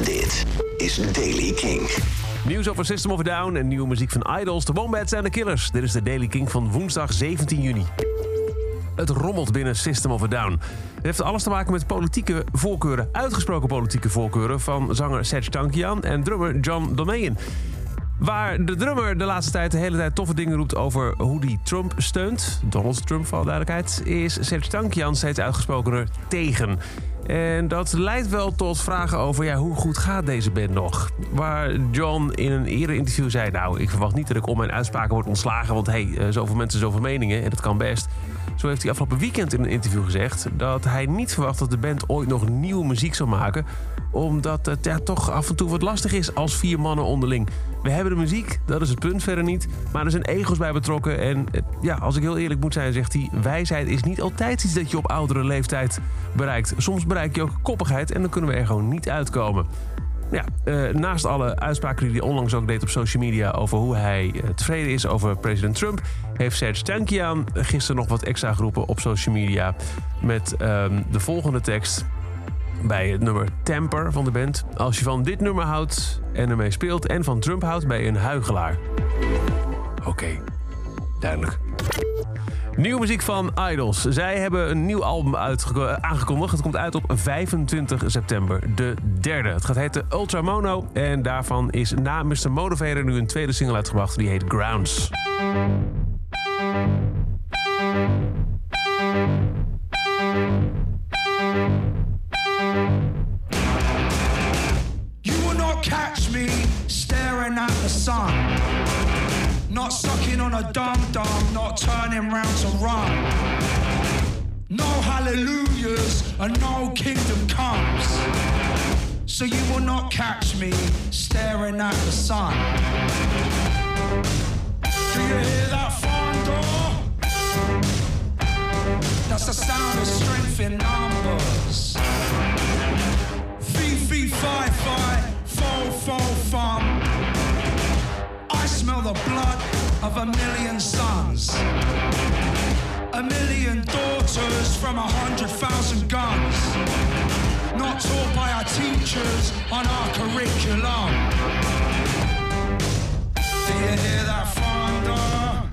[0.00, 0.46] Dit
[0.76, 1.90] is Daily King.
[2.46, 5.30] Nieuws over System of a Down en nieuwe muziek van Idols, de Wombats en de
[5.30, 5.70] Killers.
[5.70, 7.84] Dit is de Daily King van woensdag 17 juni.
[8.96, 10.58] Het rommelt binnen System of a Down.
[10.94, 16.02] Het heeft alles te maken met politieke voorkeuren, uitgesproken politieke voorkeuren van zanger Serge Tankian
[16.02, 17.38] en drummer John Domain.
[18.18, 21.60] Waar de drummer de laatste tijd de hele tijd toffe dingen roept over hoe die
[21.64, 26.78] Trump steunt, Donald Trump voor duidelijkheid, is Serge Tankian steeds uitgesprokener tegen.
[27.26, 31.10] En dat leidt wel tot vragen over ja, hoe goed gaat deze band nog?
[31.30, 33.50] Waar John in een eerder interview zei...
[33.50, 35.74] nou, ik verwacht niet dat ik om mijn uitspraken word ontslagen...
[35.74, 38.08] want hey, eh, zoveel mensen, zoveel meningen en dat kan best.
[38.56, 40.46] Zo heeft hij afgelopen weekend in een interview gezegd...
[40.56, 43.66] dat hij niet verwacht dat de band ooit nog nieuwe muziek zal maken...
[44.10, 47.48] omdat het ja, toch af en toe wat lastig is als vier mannen onderling.
[47.82, 49.68] We hebben de muziek, dat is het punt verder niet.
[49.92, 51.18] Maar er zijn egos bij betrokken.
[51.18, 53.28] En eh, ja, als ik heel eerlijk moet zijn, zegt hij...
[53.42, 56.00] wijsheid is niet altijd iets dat je op oudere leeftijd
[56.32, 56.74] bereikt.
[56.76, 59.66] Soms bereik je ook koppigheid en dan kunnen we er gewoon niet uitkomen.
[60.30, 63.96] Ja, eh, naast alle uitspraken die hij onlangs ook deed op social media over hoe
[63.96, 66.00] hij eh, tevreden is over president Trump,
[66.34, 69.74] heeft Serge Tankian gisteren nog wat extra geroepen op social media
[70.20, 72.04] met ehm, de volgende tekst
[72.82, 74.64] bij het nummer Temper van de band.
[74.76, 78.16] Als je van dit nummer houdt en ermee speelt en van Trump houdt, je een
[78.16, 78.78] huigelaar.
[80.04, 80.26] Oké,
[81.20, 81.58] duidelijk.
[82.76, 84.00] Nieuwe muziek van Idols.
[84.08, 86.52] Zij hebben een nieuw album uitge- aangekondigd.
[86.52, 89.48] Het komt uit op 25 september, de derde.
[89.48, 92.50] Het gaat heten Ultra Mono en daarvan is na Mr.
[92.52, 94.16] Motivator nu een tweede single uitgebracht.
[94.16, 95.10] Die heet Grounds.
[105.22, 106.48] You will not catch me
[106.86, 108.30] staring at the sun.
[109.68, 111.01] Not sucking on a dum
[111.72, 113.10] not turning round to run.
[114.68, 118.04] No hallelujahs and no kingdom comes.
[119.26, 120.72] So you will not catch me
[121.10, 122.52] staring at the sun.
[125.14, 126.62] Do you hear that thunder?
[129.28, 131.96] That's the sound of strength in numbers.
[133.60, 136.18] Fee, fee, fi, fi, fo, fo,
[136.50, 136.82] fum.
[138.50, 140.51] I smell the blood of a million
[144.92, 146.56] from a hundred thousand guns.
[147.78, 151.08] Not taught by our teachers on our curriculum.
[153.34, 155.70] Do you hear that thunder?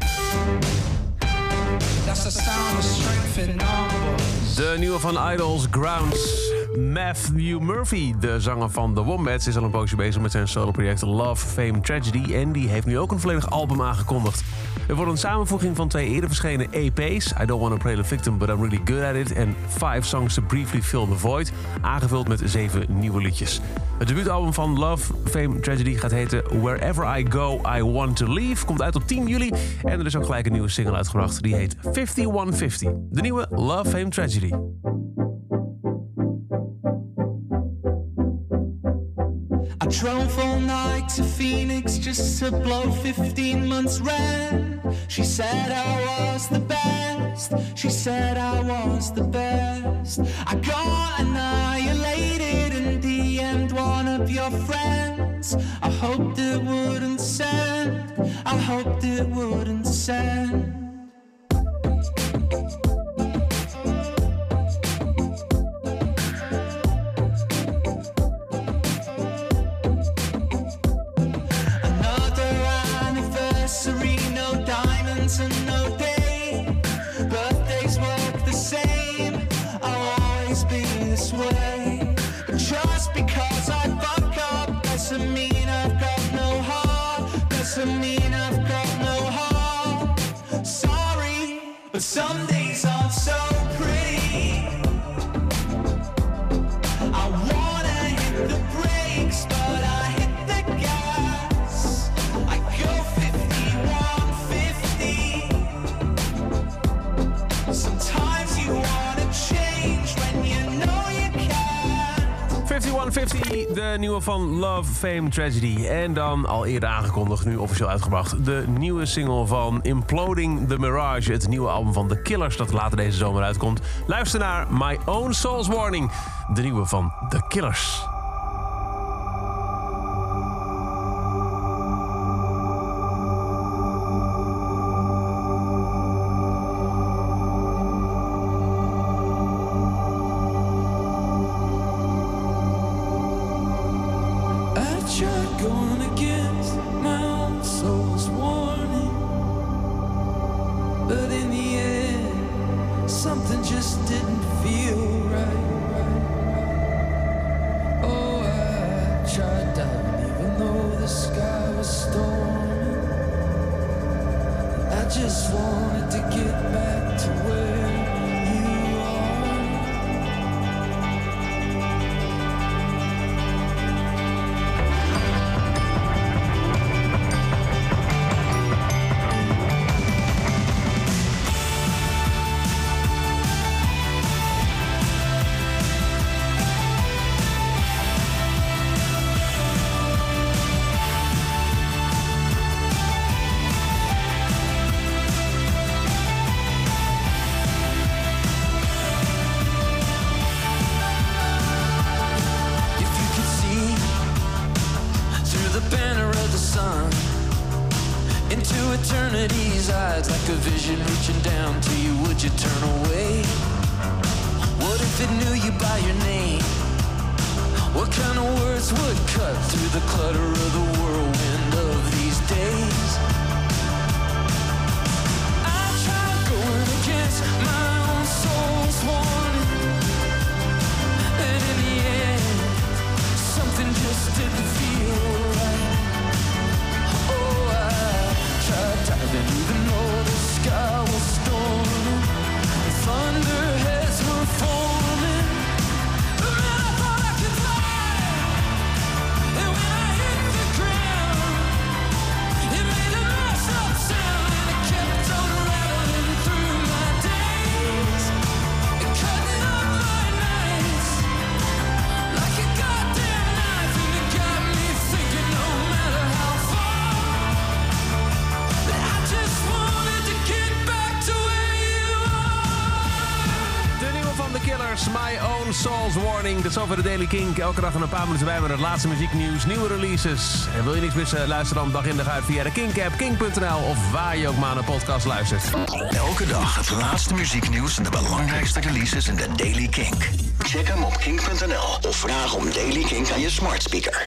[2.06, 4.56] That's the sound of strength in numbers.
[4.56, 6.59] De nieuwe van Idols, Grounds.
[6.78, 11.02] Matthew Murphy, de zanger van The Wombats, is al een poosje bezig met zijn soloproject
[11.02, 12.34] Love, Fame, Tragedy.
[12.34, 14.44] En die heeft nu ook een volledig album aangekondigd.
[14.88, 18.38] Er wordt een samenvoeging van twee eerder verschenen EP's, I Don't Wanna Play the Victim,
[18.38, 22.28] But I'm Really Good At It, en Five Songs to Briefly Fill the Void, aangevuld
[22.28, 23.62] met zeven nieuwe liedjes.
[23.98, 28.66] Het debuutalbum van Love, Fame, Tragedy gaat heten Wherever I Go, I Want To Leave,
[28.66, 29.52] komt uit op 10 juli.
[29.84, 32.92] En er is ook gelijk een nieuwe single uitgebracht, die heet 5150.
[33.10, 34.52] De nieuwe Love, Fame, Tragedy.
[39.82, 44.82] I drove all night to Phoenix just to blow 15 months rent.
[45.08, 47.54] She said I was the best.
[47.76, 50.20] She said I was the best.
[50.46, 55.56] I got annihilated and DM'd one of your friends.
[55.82, 58.12] I hoped it wouldn't send.
[58.46, 60.79] I hoped it wouldn't send.
[92.00, 93.49] Some days aren't so
[112.82, 115.86] 5150, de nieuwe van Love, Fame, Tragedy.
[115.86, 118.46] En dan al eerder aangekondigd, nu officieel uitgebracht...
[118.46, 121.32] de nieuwe single van Imploding the Mirage.
[121.32, 123.82] Het nieuwe album van The Killers dat later deze zomer uitkomt.
[124.08, 126.12] Luister naar My Own Soul's Warning,
[126.54, 128.09] de nieuwe van The Killers.
[165.10, 167.99] Just wanted to get back to where
[210.50, 213.44] a vision reaching down to you, would you turn away?
[214.82, 216.62] What if it knew you by your name?
[217.94, 222.99] What kind of words would cut through the clutter of the whirlwind of these days?
[275.74, 276.62] Soul's Warning.
[276.62, 277.58] Dat is over de Daily Kink.
[277.58, 280.68] Elke dag een paar minuten bij met het laatste muzieknieuws, nieuwe releases.
[280.76, 283.78] En wil je niks missen, luister dan dag in dag uit via de Kink-app, kink.nl...
[283.90, 285.64] of waar je ook maar naar podcast luistert.
[286.10, 290.30] Elke dag het laatste muzieknieuws en de belangrijkste releases in de Daily Kink.
[290.60, 294.18] Check hem op kink.nl of vraag om Daily Kink aan je smart speaker.